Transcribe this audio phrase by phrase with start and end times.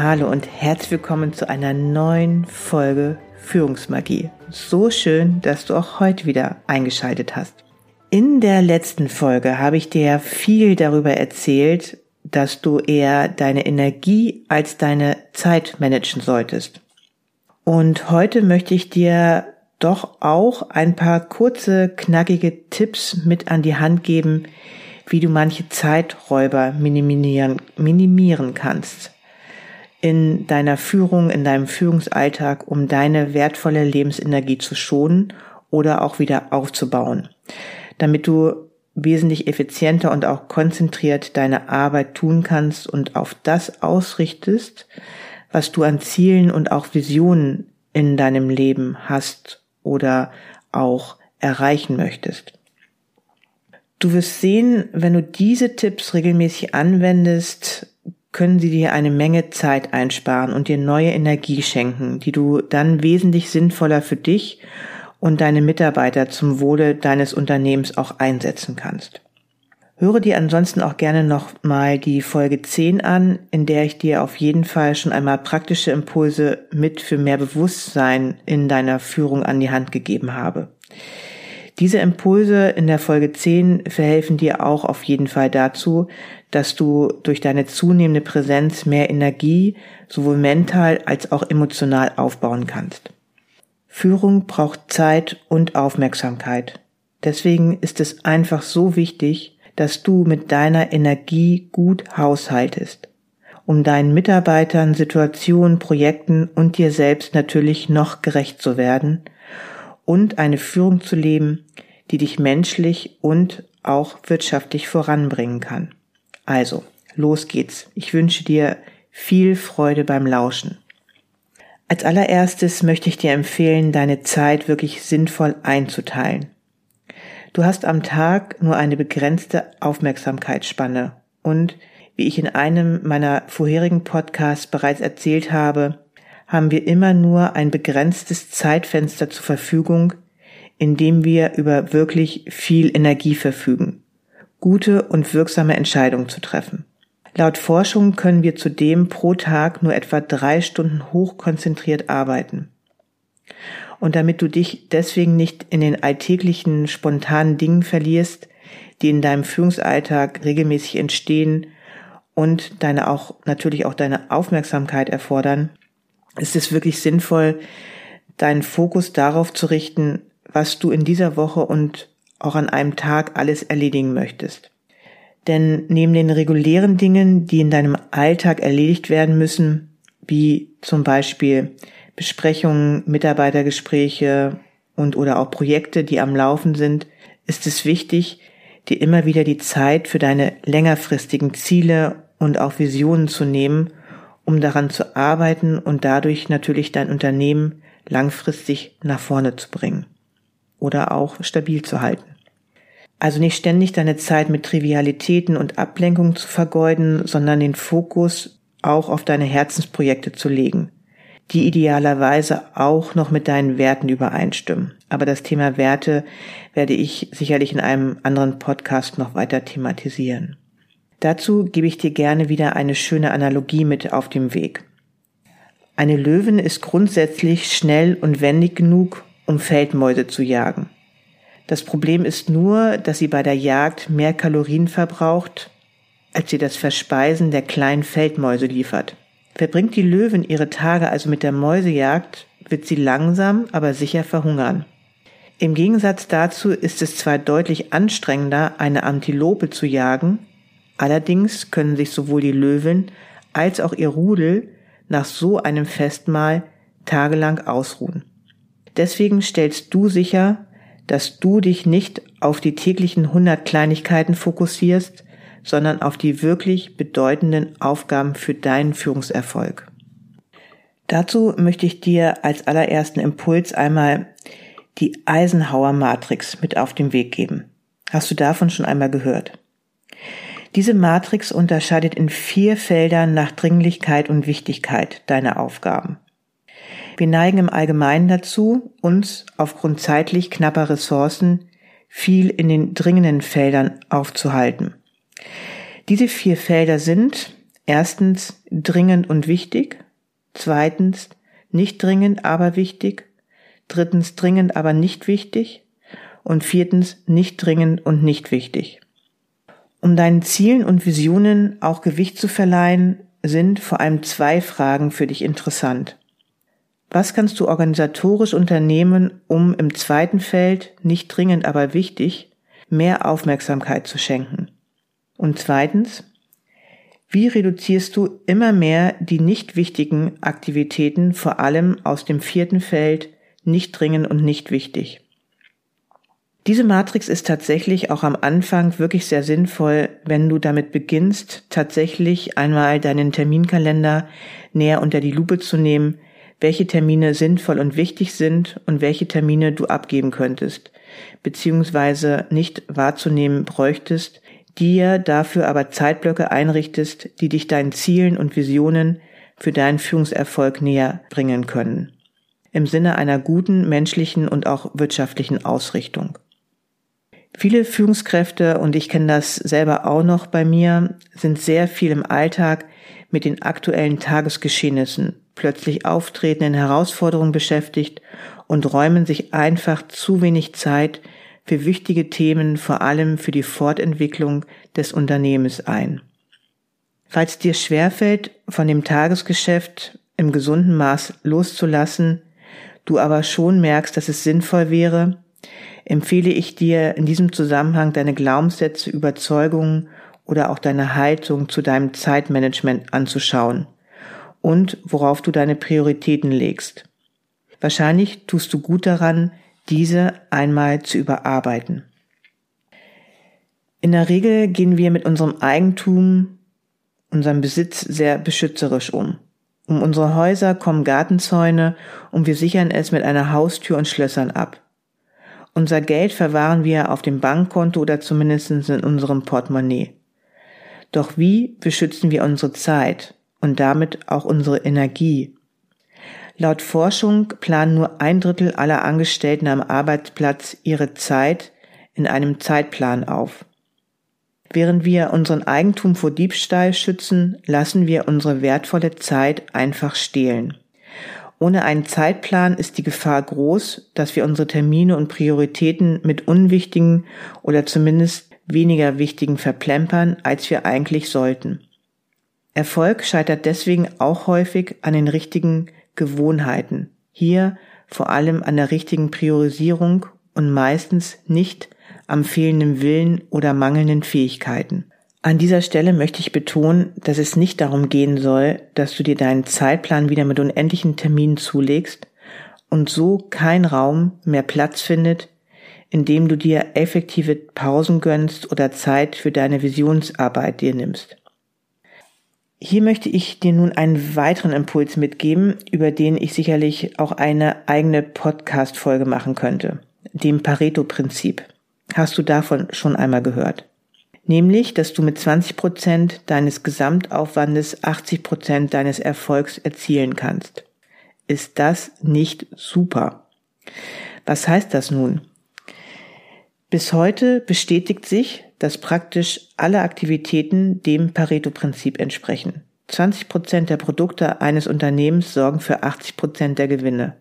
[0.00, 4.30] Hallo und herzlich willkommen zu einer neuen Folge Führungsmagie.
[4.48, 7.64] So schön, dass du auch heute wieder eingeschaltet hast.
[8.08, 14.44] In der letzten Folge habe ich dir viel darüber erzählt, dass du eher deine Energie
[14.46, 16.80] als deine Zeit managen solltest.
[17.64, 19.46] Und heute möchte ich dir
[19.80, 24.44] doch auch ein paar kurze, knackige Tipps mit an die Hand geben,
[25.08, 29.10] wie du manche Zeiträuber minimieren, minimieren kannst
[30.00, 35.32] in deiner Führung, in deinem Führungsalltag, um deine wertvolle Lebensenergie zu schonen
[35.70, 37.28] oder auch wieder aufzubauen,
[37.98, 44.86] damit du wesentlich effizienter und auch konzentriert deine Arbeit tun kannst und auf das ausrichtest,
[45.52, 50.30] was du an Zielen und auch Visionen in deinem Leben hast oder
[50.72, 52.52] auch erreichen möchtest.
[53.98, 57.88] Du wirst sehen, wenn du diese Tipps regelmäßig anwendest,
[58.38, 63.02] können sie dir eine Menge Zeit einsparen und dir neue Energie schenken, die du dann
[63.02, 64.60] wesentlich sinnvoller für dich
[65.18, 69.22] und deine Mitarbeiter zum Wohle deines Unternehmens auch einsetzen kannst.
[69.96, 74.22] Höre dir ansonsten auch gerne noch mal die Folge 10 an, in der ich dir
[74.22, 79.58] auf jeden Fall schon einmal praktische Impulse mit für mehr Bewusstsein in deiner Führung an
[79.58, 80.68] die Hand gegeben habe.
[81.78, 86.08] Diese Impulse in der Folge 10 verhelfen dir auch auf jeden Fall dazu,
[86.50, 89.76] dass du durch deine zunehmende Präsenz mehr Energie
[90.08, 93.10] sowohl mental als auch emotional aufbauen kannst.
[93.86, 96.80] Führung braucht Zeit und Aufmerksamkeit.
[97.22, 103.08] Deswegen ist es einfach so wichtig, dass du mit deiner Energie gut haushaltest,
[103.66, 109.22] um deinen Mitarbeitern, Situationen, Projekten und dir selbst natürlich noch gerecht zu werden–
[110.08, 111.66] und eine Führung zu leben,
[112.10, 115.94] die dich menschlich und auch wirtschaftlich voranbringen kann.
[116.46, 116.82] Also,
[117.14, 117.90] los geht's.
[117.94, 118.78] Ich wünsche dir
[119.10, 120.78] viel Freude beim Lauschen.
[121.88, 126.46] Als allererstes möchte ich dir empfehlen, deine Zeit wirklich sinnvoll einzuteilen.
[127.52, 131.76] Du hast am Tag nur eine begrenzte Aufmerksamkeitsspanne und,
[132.16, 135.98] wie ich in einem meiner vorherigen Podcasts bereits erzählt habe,
[136.48, 140.14] haben wir immer nur ein begrenztes Zeitfenster zur Verfügung,
[140.78, 144.02] in dem wir über wirklich viel Energie verfügen,
[144.58, 146.84] gute und wirksame Entscheidungen zu treffen.
[147.36, 152.70] Laut Forschung können wir zudem pro Tag nur etwa drei Stunden hochkonzentriert arbeiten.
[154.00, 158.48] Und damit du dich deswegen nicht in den alltäglichen spontanen Dingen verlierst,
[159.02, 161.66] die in deinem Führungsalltag regelmäßig entstehen
[162.34, 165.70] und deine auch natürlich auch deine Aufmerksamkeit erfordern,
[166.38, 167.60] ist es wirklich sinnvoll,
[168.36, 170.22] deinen Fokus darauf zu richten,
[170.52, 172.08] was du in dieser Woche und
[172.38, 174.70] auch an einem Tag alles erledigen möchtest.
[175.46, 179.96] Denn neben den regulären Dingen, die in deinem Alltag erledigt werden müssen,
[180.26, 181.72] wie zum Beispiel
[182.16, 184.60] Besprechungen, Mitarbeitergespräche
[184.94, 187.06] und oder auch Projekte, die am Laufen sind,
[187.46, 188.40] ist es wichtig,
[188.88, 193.90] dir immer wieder die Zeit für deine längerfristigen Ziele und auch Visionen zu nehmen
[194.48, 200.06] um daran zu arbeiten und dadurch natürlich dein Unternehmen langfristig nach vorne zu bringen
[200.78, 202.24] oder auch stabil zu halten.
[203.18, 209.10] Also nicht ständig deine Zeit mit Trivialitäten und Ablenkungen zu vergeuden, sondern den Fokus auch
[209.10, 210.92] auf deine Herzensprojekte zu legen,
[211.50, 214.94] die idealerweise auch noch mit deinen Werten übereinstimmen.
[215.10, 216.24] Aber das Thema Werte
[216.72, 220.56] werde ich sicherlich in einem anderen Podcast noch weiter thematisieren.
[221.20, 224.84] Dazu gebe ich dir gerne wieder eine schöne Analogie mit auf dem Weg.
[225.96, 230.90] Eine Löwin ist grundsätzlich schnell und wendig genug, um Feldmäuse zu jagen.
[231.66, 235.70] Das Problem ist nur, dass sie bei der Jagd mehr Kalorien verbraucht,
[236.32, 239.16] als sie das Verspeisen der kleinen Feldmäuse liefert.
[239.54, 244.84] Verbringt die Löwin ihre Tage also mit der Mäusejagd, wird sie langsam, aber sicher verhungern.
[245.58, 250.38] Im Gegensatz dazu ist es zwar deutlich anstrengender, eine Antilope zu jagen,
[250.98, 253.10] allerdings können sich sowohl die Löwin
[253.52, 254.68] als auch ihr Rudel
[255.08, 256.64] nach so einem Festmahl
[257.04, 258.24] tagelang ausruhen.
[258.96, 260.66] Deswegen stellst du sicher,
[261.06, 265.24] dass du dich nicht auf die täglichen hundert Kleinigkeiten fokussierst,
[265.64, 269.90] sondern auf die wirklich bedeutenden Aufgaben für deinen Führungserfolg.
[271.06, 274.26] Dazu möchte ich dir als allerersten Impuls einmal
[274.98, 277.64] die Eisenhower Matrix mit auf den Weg geben.
[278.10, 279.58] Hast du davon schon einmal gehört?
[280.78, 286.18] Diese Matrix unterscheidet in vier Feldern nach Dringlichkeit und Wichtigkeit deiner Aufgaben.
[287.16, 291.64] Wir neigen im Allgemeinen dazu, uns aufgrund zeitlich knapper Ressourcen
[292.06, 294.94] viel in den dringenden Feldern aufzuhalten.
[296.08, 300.04] Diese vier Felder sind erstens dringend und wichtig,
[300.54, 301.28] zweitens
[301.72, 303.24] nicht dringend, aber wichtig,
[303.88, 305.82] drittens dringend, aber nicht wichtig
[306.44, 309.00] und viertens nicht dringend und nicht wichtig.
[310.00, 315.26] Um deinen Zielen und Visionen auch Gewicht zu verleihen, sind vor allem zwei Fragen für
[315.26, 316.16] dich interessant.
[317.10, 322.52] Was kannst du organisatorisch unternehmen, um im zweiten Feld, nicht dringend, aber wichtig,
[322.90, 324.70] mehr Aufmerksamkeit zu schenken?
[325.36, 326.24] Und zweitens,
[327.30, 333.30] wie reduzierst du immer mehr die nicht wichtigen Aktivitäten, vor allem aus dem vierten Feld,
[333.64, 335.27] nicht dringend und nicht wichtig?
[336.68, 342.58] Diese Matrix ist tatsächlich auch am Anfang wirklich sehr sinnvoll, wenn du damit beginnst, tatsächlich
[342.58, 344.28] einmal deinen Terminkalender
[344.74, 346.18] näher unter die Lupe zu nehmen,
[346.60, 350.92] welche Termine sinnvoll und wichtig sind und welche Termine du abgeben könntest,
[351.42, 354.42] beziehungsweise nicht wahrzunehmen bräuchtest,
[354.78, 359.22] dir dafür aber Zeitblöcke einrichtest, die dich deinen Zielen und Visionen
[359.56, 362.12] für deinen Führungserfolg näher bringen können.
[362.72, 366.36] Im Sinne einer guten menschlichen und auch wirtschaftlichen Ausrichtung.
[367.58, 372.24] Viele Führungskräfte, und ich kenne das selber auch noch bei mir, sind sehr viel im
[372.24, 372.84] Alltag
[373.32, 378.22] mit den aktuellen Tagesgeschehnissen, plötzlich auftretenden Herausforderungen beschäftigt
[378.68, 381.20] und räumen sich einfach zu wenig Zeit
[381.64, 384.64] für wichtige Themen, vor allem für die Fortentwicklung
[384.96, 386.20] des Unternehmens ein.
[387.26, 392.40] Falls dir schwerfällt, von dem Tagesgeschäft im gesunden Maß loszulassen,
[393.04, 395.42] du aber schon merkst, dass es sinnvoll wäre,
[396.04, 400.08] empfehle ich dir in diesem Zusammenhang deine Glaubenssätze, Überzeugungen
[400.44, 403.86] oder auch deine Haltung zu deinem Zeitmanagement anzuschauen
[404.60, 407.04] und worauf du deine Prioritäten legst.
[407.80, 409.52] Wahrscheinlich tust du gut daran,
[409.88, 412.04] diese einmal zu überarbeiten.
[414.00, 416.58] In der Regel gehen wir mit unserem Eigentum,
[417.30, 419.38] unserem Besitz sehr beschützerisch um.
[419.86, 421.96] Um unsere Häuser kommen Gartenzäune
[422.30, 424.80] und wir sichern es mit einer Haustür und Schlössern ab.
[425.74, 430.14] Unser Geld verwahren wir auf dem Bankkonto oder zumindest in unserem Portemonnaie.
[431.12, 435.54] Doch wie beschützen wir unsere Zeit und damit auch unsere Energie?
[436.56, 441.72] Laut Forschung planen nur ein Drittel aller Angestellten am Arbeitsplatz ihre Zeit
[442.14, 443.64] in einem Zeitplan auf.
[444.72, 450.76] Während wir unseren Eigentum vor Diebstahl schützen, lassen wir unsere wertvolle Zeit einfach stehlen.
[451.60, 457.24] Ohne einen Zeitplan ist die Gefahr groß, dass wir unsere Termine und Prioritäten mit unwichtigen
[457.62, 461.80] oder zumindest weniger wichtigen verplempern, als wir eigentlich sollten.
[462.74, 467.10] Erfolg scheitert deswegen auch häufig an den richtigen Gewohnheiten.
[467.32, 471.88] Hier vor allem an der richtigen Priorisierung und meistens nicht
[472.26, 475.06] am fehlenden Willen oder mangelnden Fähigkeiten.
[475.40, 479.36] An dieser Stelle möchte ich betonen, dass es nicht darum gehen soll, dass du dir
[479.36, 482.26] deinen Zeitplan wieder mit unendlichen Terminen zulegst
[482.90, 485.48] und so kein Raum mehr Platz findet,
[486.10, 491.36] in dem du dir effektive Pausen gönnst oder Zeit für deine Visionsarbeit dir nimmst.
[492.80, 497.88] Hier möchte ich dir nun einen weiteren Impuls mitgeben, über den ich sicherlich auch eine
[497.88, 499.98] eigene Podcast-Folge machen könnte.
[500.32, 501.62] Dem Pareto-Prinzip.
[502.14, 503.87] Hast du davon schon einmal gehört?
[504.48, 510.84] Nämlich, dass du mit 20 Prozent deines Gesamtaufwandes 80 Prozent deines Erfolgs erzielen kannst.
[511.46, 513.46] Ist das nicht super?
[514.44, 515.42] Was heißt das nun?
[516.90, 522.82] Bis heute bestätigt sich, dass praktisch alle Aktivitäten dem Pareto-Prinzip entsprechen.
[523.08, 527.36] 20 Prozent der Produkte eines Unternehmens sorgen für 80 Prozent der Gewinne.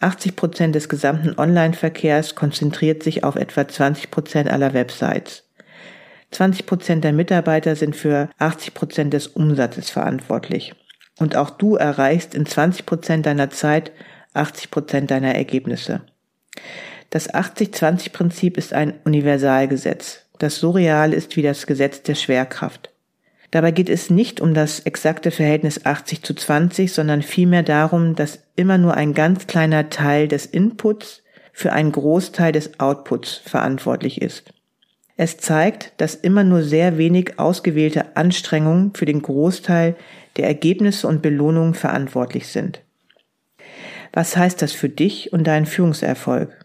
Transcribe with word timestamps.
80 0.00 0.34
Prozent 0.34 0.74
des 0.74 0.88
gesamten 0.88 1.38
Online-Verkehrs 1.38 2.34
konzentriert 2.34 3.02
sich 3.02 3.22
auf 3.22 3.36
etwa 3.36 3.66
20 3.66 4.10
Prozent 4.10 4.50
aller 4.50 4.74
Websites. 4.74 5.41
20 6.32 6.66
Prozent 6.66 7.04
der 7.04 7.12
Mitarbeiter 7.12 7.76
sind 7.76 7.94
für 7.94 8.28
80 8.38 8.74
Prozent 8.74 9.14
des 9.14 9.28
Umsatzes 9.28 9.90
verantwortlich. 9.90 10.74
Und 11.18 11.36
auch 11.36 11.50
du 11.50 11.76
erreichst 11.76 12.34
in 12.34 12.46
20 12.46 12.86
Prozent 12.86 13.26
deiner 13.26 13.50
Zeit 13.50 13.92
80 14.34 14.70
Prozent 14.70 15.10
deiner 15.10 15.34
Ergebnisse. 15.34 16.00
Das 17.10 17.32
80-20-Prinzip 17.32 18.56
ist 18.56 18.72
ein 18.72 18.94
Universalgesetz, 19.04 20.24
das 20.38 20.56
so 20.56 20.70
real 20.70 21.12
ist 21.12 21.36
wie 21.36 21.42
das 21.42 21.66
Gesetz 21.66 22.02
der 22.02 22.14
Schwerkraft. 22.14 22.90
Dabei 23.50 23.70
geht 23.70 23.90
es 23.90 24.08
nicht 24.08 24.40
um 24.40 24.54
das 24.54 24.80
exakte 24.80 25.30
Verhältnis 25.30 25.84
80 25.84 26.22
zu 26.22 26.32
20, 26.32 26.90
sondern 26.90 27.20
vielmehr 27.20 27.62
darum, 27.62 28.14
dass 28.14 28.44
immer 28.56 28.78
nur 28.78 28.94
ein 28.94 29.12
ganz 29.12 29.46
kleiner 29.46 29.90
Teil 29.90 30.26
des 30.26 30.46
Inputs 30.46 31.22
für 31.52 31.74
einen 31.74 31.92
Großteil 31.92 32.52
des 32.52 32.80
Outputs 32.80 33.42
verantwortlich 33.44 34.22
ist. 34.22 34.54
Es 35.16 35.36
zeigt, 35.36 35.92
dass 35.98 36.14
immer 36.14 36.44
nur 36.44 36.62
sehr 36.62 36.98
wenig 36.98 37.38
ausgewählte 37.38 38.16
Anstrengungen 38.16 38.94
für 38.94 39.04
den 39.04 39.22
Großteil 39.22 39.96
der 40.36 40.46
Ergebnisse 40.46 41.06
und 41.06 41.22
Belohnungen 41.22 41.74
verantwortlich 41.74 42.48
sind. 42.48 42.80
Was 44.12 44.36
heißt 44.36 44.60
das 44.62 44.72
für 44.72 44.88
dich 44.88 45.32
und 45.32 45.46
deinen 45.46 45.66
Führungserfolg? 45.66 46.64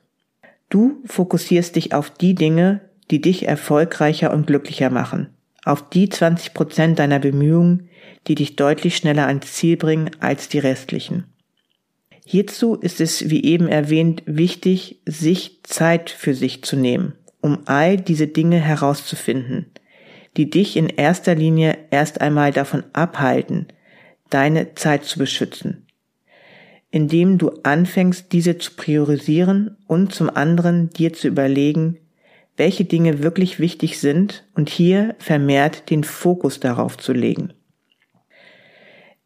Du 0.70 1.02
fokussierst 1.06 1.76
dich 1.76 1.94
auf 1.94 2.10
die 2.10 2.36
Dinge, 2.36 2.82
die 3.10 3.22
dich 3.22 3.48
erfolgreicher 3.48 4.34
und 4.34 4.48
glücklicher 4.48 4.90
machen, 4.90 5.30
auf 5.64 5.90
die 5.90 6.10
20 6.10 6.54
Prozent 6.54 7.00
deiner 7.00 7.20
Bemühungen, 7.20 7.90
die 8.28 8.36
dich 8.36 8.58
deutlich 8.58 8.98
schneller 8.98 9.28
ans 9.28 9.54
Ziel 9.54 9.78
bringen 9.78 10.12
als 10.20 10.50
die 10.50 10.60
restlichen. 10.60 11.26
Hierzu 12.26 12.76
ist 12.76 13.00
es, 13.00 13.30
wie 13.30 13.46
eben 13.46 13.70
erwähnt, 13.70 14.24
wichtig, 14.26 15.00
sich 15.06 15.62
Zeit 15.64 16.10
für 16.10 16.34
sich 16.34 16.62
zu 16.64 16.76
nehmen, 16.76 17.14
um 17.42 17.60
all 17.66 17.98
diese 17.98 18.28
Dinge 18.28 18.60
herauszufinden, 18.60 19.72
die 20.36 20.50
dich 20.50 20.78
in 20.78 20.90
erster 20.90 21.36
Linie 21.36 21.78
erst 21.92 22.22
einmal 22.22 22.52
davon 22.52 22.84
abhalten, 22.94 23.68
deine 24.30 24.76
Zeit 24.76 25.06
zu 25.06 25.20
beschützen 25.20 25.88
indem 26.90 27.38
du 27.38 27.52
anfängst, 27.64 28.32
diese 28.32 28.58
zu 28.58 28.72
priorisieren 28.76 29.78
und 29.88 30.14
zum 30.14 30.30
anderen 30.30 30.90
dir 30.90 31.14
zu 31.14 31.28
überlegen, 31.28 31.98
welche 32.56 32.86
Dinge 32.86 33.22
wirklich 33.22 33.60
wichtig 33.60 34.00
sind 34.00 34.46
und 34.56 34.70
hier 34.70 35.16
vermehrt 35.20 35.90
den 35.90 36.04
Fokus 36.04 36.60
darauf 36.60 36.98
zu 36.98 37.14
legen. 37.14 37.54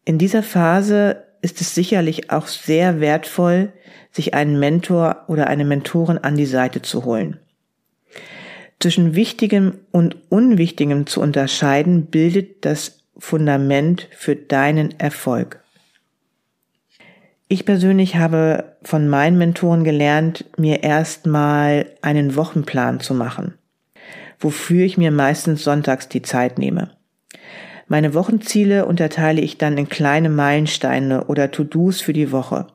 In 0.04 0.18
dieser 0.18 0.42
Phase 0.42 1.24
ist 1.40 1.60
es 1.60 1.74
sicherlich 1.74 2.30
auch 2.30 2.46
sehr 2.46 3.00
wertvoll, 3.00 3.72
sich 4.10 4.34
einen 4.34 4.58
Mentor 4.58 5.24
oder 5.28 5.46
eine 5.46 5.64
Mentorin 5.64 6.18
an 6.18 6.36
die 6.36 6.46
Seite 6.46 6.82
zu 6.82 7.04
holen. 7.04 7.38
Zwischen 8.82 9.14
Wichtigem 9.14 9.74
und 9.92 10.16
Unwichtigem 10.28 11.06
zu 11.06 11.20
unterscheiden, 11.20 12.06
bildet 12.06 12.64
das 12.64 13.04
Fundament 13.16 14.08
für 14.10 14.34
deinen 14.34 14.98
Erfolg. 14.98 15.62
Ich 17.46 17.64
persönlich 17.64 18.16
habe 18.16 18.74
von 18.82 19.08
meinen 19.08 19.38
Mentoren 19.38 19.84
gelernt, 19.84 20.46
mir 20.56 20.82
erstmal 20.82 21.86
einen 22.00 22.34
Wochenplan 22.34 22.98
zu 22.98 23.14
machen, 23.14 23.54
wofür 24.40 24.84
ich 24.84 24.98
mir 24.98 25.12
meistens 25.12 25.62
sonntags 25.62 26.08
die 26.08 26.22
Zeit 26.22 26.58
nehme. 26.58 26.90
Meine 27.86 28.14
Wochenziele 28.14 28.86
unterteile 28.86 29.42
ich 29.42 29.58
dann 29.58 29.78
in 29.78 29.88
kleine 29.88 30.28
Meilensteine 30.28 31.26
oder 31.26 31.52
To-Dos 31.52 32.00
für 32.00 32.12
die 32.12 32.32
Woche. 32.32 32.66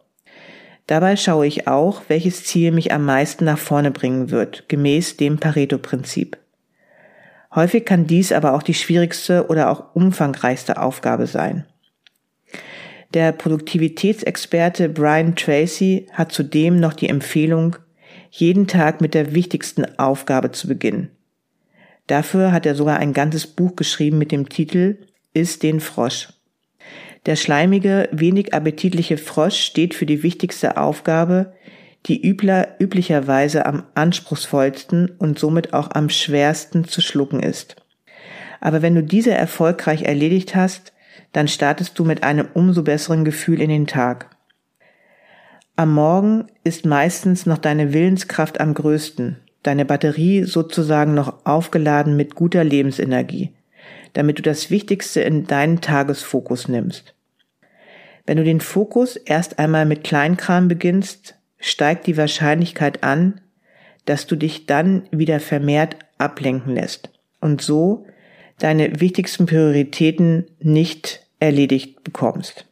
Dabei 0.87 1.17
schaue 1.17 1.45
ich 1.45 1.67
auch, 1.67 2.03
welches 2.07 2.45
Ziel 2.45 2.71
mich 2.71 2.93
am 2.93 3.05
meisten 3.05 3.43
nach 3.43 3.57
vorne 3.57 3.91
bringen 3.91 4.31
wird, 4.31 4.69
gemäß 4.69 5.17
dem 5.17 5.37
Pareto-Prinzip. 5.37 6.37
Häufig 7.53 7.85
kann 7.85 8.07
dies 8.07 8.31
aber 8.31 8.53
auch 8.53 8.63
die 8.63 8.73
schwierigste 8.73 9.47
oder 9.47 9.69
auch 9.69 9.95
umfangreichste 9.95 10.81
Aufgabe 10.81 11.27
sein. 11.27 11.65
Der 13.13 13.31
Produktivitätsexperte 13.31 14.89
Brian 14.89 15.35
Tracy 15.35 16.07
hat 16.13 16.31
zudem 16.31 16.79
noch 16.79 16.93
die 16.93 17.09
Empfehlung, 17.09 17.77
jeden 18.29 18.67
Tag 18.67 19.01
mit 19.01 19.13
der 19.13 19.33
wichtigsten 19.33 19.97
Aufgabe 19.97 20.51
zu 20.51 20.67
beginnen. 20.67 21.09
Dafür 22.07 22.51
hat 22.51 22.65
er 22.65 22.75
sogar 22.75 22.99
ein 22.99 23.13
ganzes 23.13 23.47
Buch 23.47 23.75
geschrieben 23.75 24.17
mit 24.17 24.31
dem 24.31 24.47
Titel 24.47 24.97
Ist 25.33 25.63
den 25.63 25.79
Frosch. 25.79 26.29
Der 27.27 27.35
schleimige, 27.35 28.07
wenig 28.13 28.53
appetitliche 28.53 29.17
Frosch 29.17 29.59
steht 29.59 29.93
für 29.93 30.05
die 30.05 30.23
wichtigste 30.23 30.77
Aufgabe, 30.77 31.53
die 32.05 32.25
übler, 32.25 32.69
üblicherweise 32.79 33.65
am 33.65 33.83
anspruchsvollsten 33.95 35.11
und 35.19 35.37
somit 35.37 35.73
auch 35.73 35.91
am 35.91 36.09
schwersten 36.09 36.85
zu 36.85 37.01
schlucken 37.01 37.43
ist. 37.43 37.75
Aber 38.61 38.81
wenn 38.81 38.95
du 38.95 39.03
diese 39.03 39.31
erfolgreich 39.31 40.03
erledigt 40.03 40.55
hast, 40.55 40.93
dann 41.33 41.49
startest 41.49 41.99
du 41.99 42.05
mit 42.05 42.23
einem 42.23 42.47
umso 42.53 42.81
besseren 42.81 43.25
Gefühl 43.25 43.59
in 43.61 43.69
den 43.69 43.87
Tag. 43.87 44.29
Am 45.75 45.93
Morgen 45.93 46.47
ist 46.63 46.85
meistens 46.85 47.45
noch 47.45 47.57
deine 47.57 47.91
Willenskraft 47.91 48.61
am 48.61 48.73
größten, 48.73 49.35
deine 49.63 49.83
Batterie 49.83 50.43
sozusagen 50.43 51.13
noch 51.13 51.45
aufgeladen 51.45 52.15
mit 52.15 52.35
guter 52.35 52.63
Lebensenergie, 52.63 53.51
damit 54.13 54.37
du 54.39 54.43
das 54.43 54.71
Wichtigste 54.71 55.19
in 55.19 55.45
deinen 55.45 55.81
Tagesfokus 55.81 56.69
nimmst. 56.69 57.15
Wenn 58.27 58.37
du 58.37 58.43
den 58.43 58.61
Fokus 58.61 59.15
erst 59.15 59.57
einmal 59.57 59.85
mit 59.85 60.03
Kleinkram 60.03 60.67
beginnst, 60.67 61.35
steigt 61.57 62.05
die 62.05 62.17
Wahrscheinlichkeit 62.17 63.03
an, 63.03 63.41
dass 64.05 64.27
du 64.27 64.35
dich 64.35 64.67
dann 64.67 65.07
wieder 65.11 65.39
vermehrt 65.39 65.95
ablenken 66.17 66.75
lässt 66.75 67.09
und 67.41 67.61
so 67.61 68.05
deine 68.59 68.99
wichtigsten 68.99 69.45
Prioritäten 69.45 70.45
nicht 70.59 71.25
erledigt 71.39 72.03
bekommst. 72.03 72.65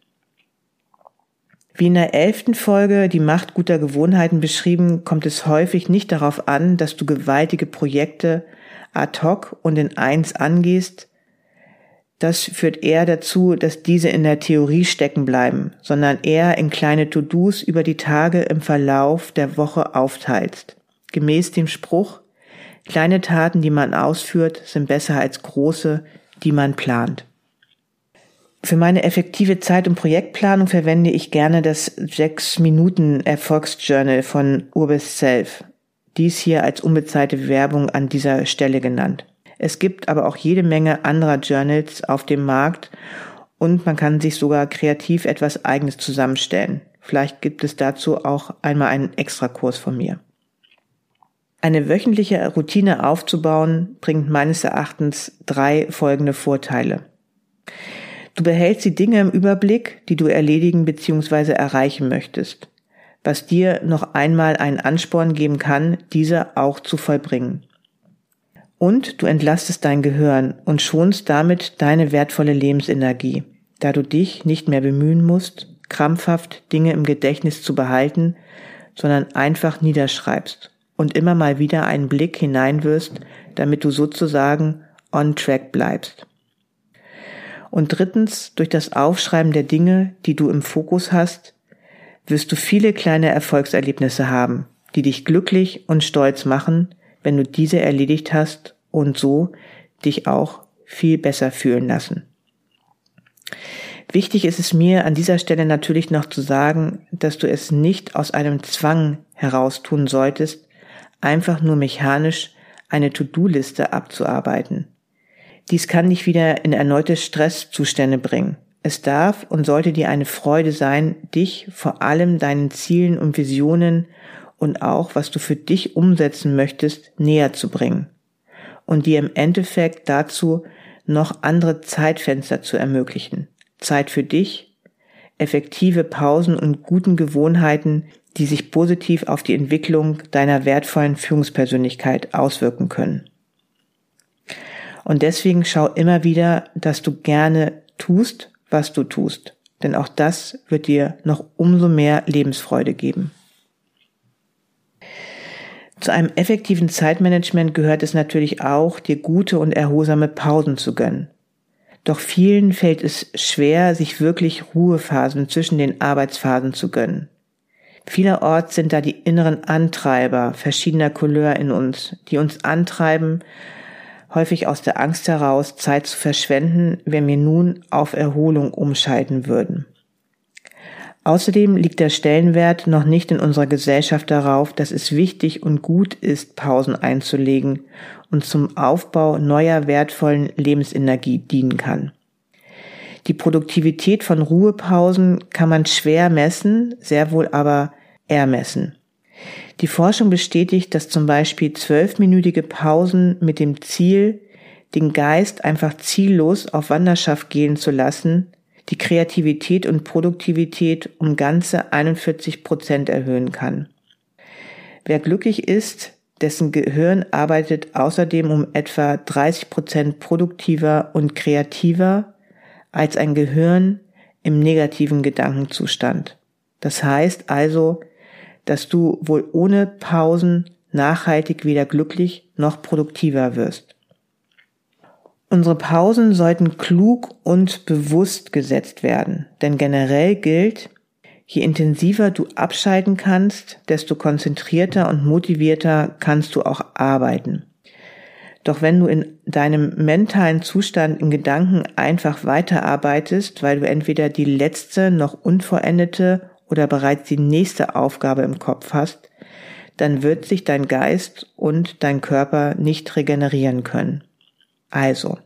Wie 1.73 1.87
in 1.87 1.93
der 1.93 2.13
elften 2.13 2.53
Folge 2.53 3.09
die 3.09 3.19
Macht 3.19 3.53
guter 3.53 3.79
Gewohnheiten 3.79 4.39
beschrieben, 4.39 5.03
kommt 5.03 5.25
es 5.25 5.45
häufig 5.45 5.89
nicht 5.89 6.11
darauf 6.11 6.47
an, 6.47 6.77
dass 6.77 6.95
du 6.95 7.05
gewaltige 7.05 7.65
Projekte 7.65 8.45
ad 8.93 9.21
hoc 9.21 9.57
und 9.61 9.77
in 9.77 9.97
eins 9.97 10.33
angehst. 10.33 11.09
Das 12.19 12.43
führt 12.43 12.83
eher 12.83 13.05
dazu, 13.05 13.55
dass 13.55 13.83
diese 13.83 14.09
in 14.09 14.23
der 14.23 14.39
Theorie 14.39 14.85
stecken 14.85 15.25
bleiben, 15.25 15.73
sondern 15.81 16.19
eher 16.23 16.57
in 16.57 16.69
kleine 16.69 17.09
To-Dos 17.09 17.61
über 17.61 17.83
die 17.83 17.97
Tage 17.97 18.43
im 18.43 18.61
Verlauf 18.61 19.31
der 19.31 19.57
Woche 19.57 19.95
aufteilst. 19.95 20.77
Gemäß 21.11 21.51
dem 21.51 21.67
Spruch, 21.67 22.21
Kleine 22.85 23.19
Taten, 23.19 23.61
die 23.61 23.71
man 23.71 23.93
ausführt, 23.93 24.61
sind 24.65 24.87
besser 24.87 25.19
als 25.19 25.41
große, 25.41 26.05
die 26.43 26.51
man 26.51 26.75
plant. 26.75 27.25
Für 28.63 28.75
meine 28.77 29.03
effektive 29.03 29.59
Zeit- 29.59 29.87
und 29.87 29.95
Projektplanung 29.95 30.67
verwende 30.67 31.11
ich 31.11 31.31
gerne 31.31 31.61
das 31.61 31.97
6-Minuten-Erfolgsjournal 31.97 34.23
von 34.23 34.63
Urbis 34.73 35.19
Self. 35.19 35.63
Dies 36.17 36.37
hier 36.37 36.63
als 36.63 36.81
unbezahlte 36.81 37.47
Werbung 37.47 37.89
an 37.89 38.09
dieser 38.09 38.45
Stelle 38.45 38.81
genannt. 38.81 39.25
Es 39.57 39.79
gibt 39.79 40.09
aber 40.09 40.27
auch 40.27 40.35
jede 40.35 40.63
Menge 40.63 41.05
anderer 41.05 41.37
Journals 41.37 42.03
auf 42.03 42.25
dem 42.25 42.45
Markt 42.45 42.91
und 43.57 43.85
man 43.85 43.95
kann 43.95 44.19
sich 44.19 44.35
sogar 44.35 44.67
kreativ 44.67 45.25
etwas 45.25 45.65
eigenes 45.65 45.97
zusammenstellen. 45.97 46.81
Vielleicht 46.99 47.41
gibt 47.41 47.63
es 47.63 47.75
dazu 47.75 48.25
auch 48.25 48.55
einmal 48.61 48.89
einen 48.89 49.17
Extrakurs 49.17 49.77
von 49.77 49.95
mir. 49.95 50.19
Eine 51.61 51.89
wöchentliche 51.89 52.45
Routine 52.47 53.07
aufzubauen, 53.07 53.97
bringt 54.01 54.29
meines 54.29 54.63
Erachtens 54.63 55.37
drei 55.45 55.87
folgende 55.89 56.33
Vorteile. 56.33 57.05
Du 58.35 58.43
behältst 58.43 58.85
die 58.85 58.93
Dinge 58.93 59.21
im 59.21 59.31
Überblick, 59.31 60.05
die 60.07 60.15
du 60.15 60.27
erledigen 60.27 60.85
bzw. 60.85 61.53
erreichen 61.53 62.09
möchtest, 62.09 62.69
was 63.23 63.47
dir 63.47 63.81
noch 63.83 64.13
einmal 64.13 64.57
einen 64.57 64.79
Ansporn 64.79 65.33
geben 65.33 65.57
kann, 65.57 65.97
diese 66.11 66.57
auch 66.57 66.79
zu 66.79 66.97
vollbringen. 66.97 67.64
Und 68.77 69.21
du 69.21 69.25
entlastest 69.25 69.85
dein 69.85 70.01
Gehirn 70.01 70.55
und 70.65 70.81
schonst 70.81 71.29
damit 71.29 71.81
deine 71.81 72.11
wertvolle 72.11 72.53
Lebensenergie, 72.53 73.43
da 73.79 73.93
du 73.93 74.03
dich 74.03 74.45
nicht 74.45 74.67
mehr 74.67 74.81
bemühen 74.81 75.23
musst, 75.23 75.67
krampfhaft 75.89 76.71
Dinge 76.73 76.91
im 76.91 77.03
Gedächtnis 77.03 77.61
zu 77.61 77.75
behalten, 77.75 78.35
sondern 78.95 79.31
einfach 79.33 79.81
niederschreibst 79.81 80.71
und 80.97 81.15
immer 81.17 81.35
mal 81.35 81.59
wieder 81.59 81.85
einen 81.85 82.09
Blick 82.09 82.37
hineinwirst, 82.37 83.19
damit 83.55 83.83
du 83.83 83.91
sozusagen 83.91 84.81
on 85.11 85.35
track 85.35 85.71
bleibst. 85.71 86.25
Und 87.71 87.89
drittens, 87.89 88.53
durch 88.55 88.69
das 88.69 88.93
Aufschreiben 88.93 89.51
der 89.51 89.63
Dinge, 89.63 90.15
die 90.25 90.35
du 90.35 90.49
im 90.49 90.61
Fokus 90.61 91.11
hast, 91.11 91.53
wirst 92.27 92.51
du 92.51 92.55
viele 92.55 92.93
kleine 92.93 93.29
Erfolgserlebnisse 93.29 94.29
haben, 94.29 94.65
die 94.95 95.01
dich 95.01 95.25
glücklich 95.25 95.87
und 95.87 96.03
stolz 96.03 96.45
machen, 96.45 96.95
wenn 97.25 97.37
du 97.37 97.43
diese 97.43 97.79
erledigt 97.79 98.33
hast 98.33 98.75
und 98.91 99.17
so 99.17 99.51
dich 100.05 100.27
auch 100.27 100.61
viel 100.85 101.17
besser 101.17 101.51
fühlen 101.51 101.87
lassen. 101.87 102.23
Wichtig 104.11 104.45
ist 104.45 104.59
es 104.59 104.73
mir 104.73 105.05
an 105.05 105.15
dieser 105.15 105.39
Stelle 105.39 105.65
natürlich 105.65 106.11
noch 106.11 106.27
zu 106.27 106.41
sagen, 106.41 107.07
dass 107.11 107.37
du 107.37 107.49
es 107.49 107.71
nicht 107.71 108.15
aus 108.15 108.31
einem 108.31 108.63
Zwang 108.63 109.17
heraus 109.33 109.81
tun 109.83 110.07
solltest, 110.07 110.67
einfach 111.19 111.61
nur 111.61 111.75
mechanisch 111.75 112.53
eine 112.87 113.11
To-Do-Liste 113.11 113.91
abzuarbeiten. 113.91 114.87
Dies 115.71 115.87
kann 115.87 116.09
dich 116.09 116.27
wieder 116.27 116.63
in 116.63 116.73
erneute 116.73 117.15
Stresszustände 117.15 118.19
bringen. 118.19 118.57
Es 118.83 119.01
darf 119.01 119.47
und 119.49 119.65
sollte 119.65 119.91
dir 119.91 120.09
eine 120.09 120.25
Freude 120.25 120.71
sein, 120.71 121.15
dich 121.33 121.67
vor 121.71 122.03
allem 122.03 122.37
deinen 122.37 122.69
Zielen 122.69 123.17
und 123.17 123.35
Visionen 123.35 124.05
und 124.57 124.81
auch, 124.81 125.15
was 125.15 125.31
du 125.31 125.39
für 125.39 125.55
dich 125.55 125.95
umsetzen 125.95 126.55
möchtest, 126.55 127.11
näher 127.19 127.53
zu 127.53 127.69
bringen 127.69 128.07
und 128.85 129.05
dir 129.05 129.19
im 129.19 129.31
Endeffekt 129.33 130.09
dazu 130.09 130.63
noch 131.05 131.43
andere 131.43 131.81
Zeitfenster 131.81 132.61
zu 132.61 132.77
ermöglichen. 132.77 133.47
Zeit 133.79 134.09
für 134.09 134.23
dich, 134.23 134.75
effektive 135.37 136.03
Pausen 136.03 136.57
und 136.57 136.83
guten 136.83 137.15
Gewohnheiten, 137.15 138.05
die 138.37 138.45
sich 138.45 138.71
positiv 138.71 139.23
auf 139.23 139.43
die 139.43 139.53
Entwicklung 139.53 140.19
deiner 140.31 140.65
wertvollen 140.65 141.15
Führungspersönlichkeit 141.15 142.33
auswirken 142.33 142.89
können. 142.89 143.29
Und 145.03 145.21
deswegen 145.21 145.63
schau 145.63 145.87
immer 145.87 146.23
wieder, 146.23 146.65
dass 146.73 147.01
du 147.01 147.15
gerne 147.15 147.83
tust, 147.97 148.51
was 148.69 148.91
du 148.91 149.03
tust. 149.03 149.55
Denn 149.83 149.93
auch 149.93 150.07
das 150.07 150.59
wird 150.67 150.87
dir 150.87 151.17
noch 151.23 151.45
umso 151.57 151.87
mehr 151.87 152.23
Lebensfreude 152.25 152.93
geben. 152.93 153.31
Zu 155.99 156.11
einem 156.11 156.29
effektiven 156.35 156.89
Zeitmanagement 156.89 157.73
gehört 157.73 158.03
es 158.03 158.13
natürlich 158.13 158.61
auch, 158.61 158.99
dir 158.99 159.15
gute 159.15 159.59
und 159.59 159.71
erholsame 159.71 160.27
Pausen 160.27 160.77
zu 160.77 160.93
gönnen. 160.93 161.29
Doch 162.03 162.19
vielen 162.19 162.73
fällt 162.73 163.03
es 163.03 163.31
schwer, 163.33 163.95
sich 163.95 164.21
wirklich 164.21 164.75
Ruhephasen 164.75 165.49
zwischen 165.49 165.77
den 165.77 166.01
Arbeitsphasen 166.01 166.73
zu 166.73 166.91
gönnen. 166.91 167.29
Vielerorts 168.05 168.75
sind 168.75 168.93
da 168.93 169.01
die 169.01 169.19
inneren 169.19 169.63
Antreiber 169.63 170.53
verschiedener 170.53 171.09
Couleur 171.09 171.55
in 171.55 171.71
uns, 171.71 172.15
die 172.27 172.37
uns 172.37 172.63
antreiben, 172.63 173.39
häufig 174.33 174.67
aus 174.67 174.83
der 174.83 174.99
Angst 174.99 175.27
heraus, 175.27 175.75
Zeit 175.75 176.05
zu 176.05 176.17
verschwenden, 176.17 177.01
wenn 177.05 177.25
wir 177.25 177.37
nun 177.37 177.83
auf 177.89 178.13
Erholung 178.13 178.71
umschalten 178.73 179.47
würden. 179.47 179.87
Außerdem 181.25 181.75
liegt 181.75 181.99
der 181.99 182.11
Stellenwert 182.11 182.85
noch 182.85 183.03
nicht 183.03 183.31
in 183.31 183.39
unserer 183.39 183.65
Gesellschaft 183.65 184.29
darauf, 184.29 184.73
dass 184.73 184.91
es 184.91 185.11
wichtig 185.11 185.63
und 185.63 185.81
gut 185.81 186.13
ist, 186.13 186.55
Pausen 186.55 186.95
einzulegen 186.95 187.79
und 188.29 188.45
zum 188.45 188.77
Aufbau 188.77 189.39
neuer 189.39 189.87
wertvollen 189.87 190.51
Lebensenergie 190.55 191.39
dienen 191.39 191.77
kann. 191.77 192.11
Die 193.25 193.33
Produktivität 193.33 194.23
von 194.23 194.39
Ruhepausen 194.39 195.49
kann 195.49 195.67
man 195.67 195.87
schwer 195.87 196.29
messen, 196.29 196.93
sehr 196.99 197.31
wohl 197.31 197.47
aber 197.47 197.91
ermessen. 198.27 198.95
Die 199.81 199.87
Forschung 199.87 200.29
bestätigt, 200.29 200.93
dass 200.93 201.09
zum 201.09 201.25
Beispiel 201.25 201.73
zwölfminütige 201.73 202.61
Pausen 202.61 203.37
mit 203.41 203.57
dem 203.57 203.81
Ziel, 203.81 204.41
den 204.93 205.11
Geist 205.11 205.65
einfach 205.65 205.97
ziellos 205.97 206.67
auf 206.67 206.91
Wanderschaft 206.91 207.49
gehen 207.49 207.77
zu 207.77 207.89
lassen, 207.89 208.51
die 208.89 208.97
Kreativität 208.97 209.85
und 209.85 210.03
Produktivität 210.03 211.09
um 211.17 211.35
ganze 211.35 211.91
41 211.91 212.63
Prozent 212.63 213.09
erhöhen 213.09 213.51
kann. 213.51 213.89
Wer 215.05 215.19
glücklich 215.19 215.67
ist, 215.67 216.13
dessen 216.41 216.71
Gehirn 216.71 217.25
arbeitet 217.31 217.95
außerdem 217.95 218.51
um 218.51 218.67
etwa 218.73 219.17
30 219.17 219.69
Prozent 219.69 220.19
produktiver 220.19 221.11
und 221.13 221.35
kreativer 221.35 222.33
als 222.91 223.17
ein 223.17 223.35
Gehirn 223.35 223.99
im 224.43 224.59
negativen 224.59 225.23
Gedankenzustand. 225.23 226.37
Das 226.79 227.03
heißt 227.03 227.49
also, 227.49 228.01
dass 228.65 228.89
du 228.89 229.17
wohl 229.21 229.47
ohne 229.53 229.87
Pausen 229.87 230.69
nachhaltig 230.91 231.65
weder 231.65 231.85
glücklich 231.85 232.49
noch 232.55 232.81
produktiver 232.81 233.55
wirst. 233.55 233.94
Unsere 235.55 235.75
Pausen 235.75 236.33
sollten 236.33 236.77
klug 236.77 237.33
und 237.43 237.85
bewusst 237.85 238.51
gesetzt 238.51 239.03
werden, 239.03 239.45
denn 239.61 239.77
generell 239.77 240.35
gilt, 240.35 240.89
je 241.45 241.61
intensiver 241.61 242.29
du 242.29 242.45
abschalten 242.55 243.15
kannst, 243.15 243.79
desto 243.87 244.15
konzentrierter 244.15 245.07
und 245.07 245.25
motivierter 245.25 246.13
kannst 246.19 246.57
du 246.57 246.63
auch 246.63 246.81
arbeiten. 246.95 247.63
Doch 248.65 248.81
wenn 248.81 248.99
du 248.99 249.07
in 249.07 249.39
deinem 249.45 249.93
mentalen 249.95 250.61
Zustand 250.61 251.21
in 251.21 251.31
Gedanken 251.31 251.83
einfach 251.95 252.43
weiterarbeitest, 252.43 253.63
weil 253.63 253.79
du 253.79 253.87
entweder 253.87 254.27
die 254.27 254.43
letzte 254.43 255.09
noch 255.09 255.35
unvollendete 255.35 256.49
oder 256.69 256.85
bereits 256.85 257.29
die 257.29 257.39
nächste 257.39 257.95
Aufgabe 257.95 258.41
im 258.41 258.59
Kopf 258.59 258.91
hast, 258.91 259.29
dann 259.95 260.21
wird 260.21 260.43
sich 260.43 260.65
dein 260.65 260.89
Geist 260.89 261.53
und 261.55 262.03
dein 262.03 262.19
Körper 262.19 262.75
nicht 262.75 263.15
regenerieren 263.15 263.85
können. 263.85 264.25
Also, 264.89 265.37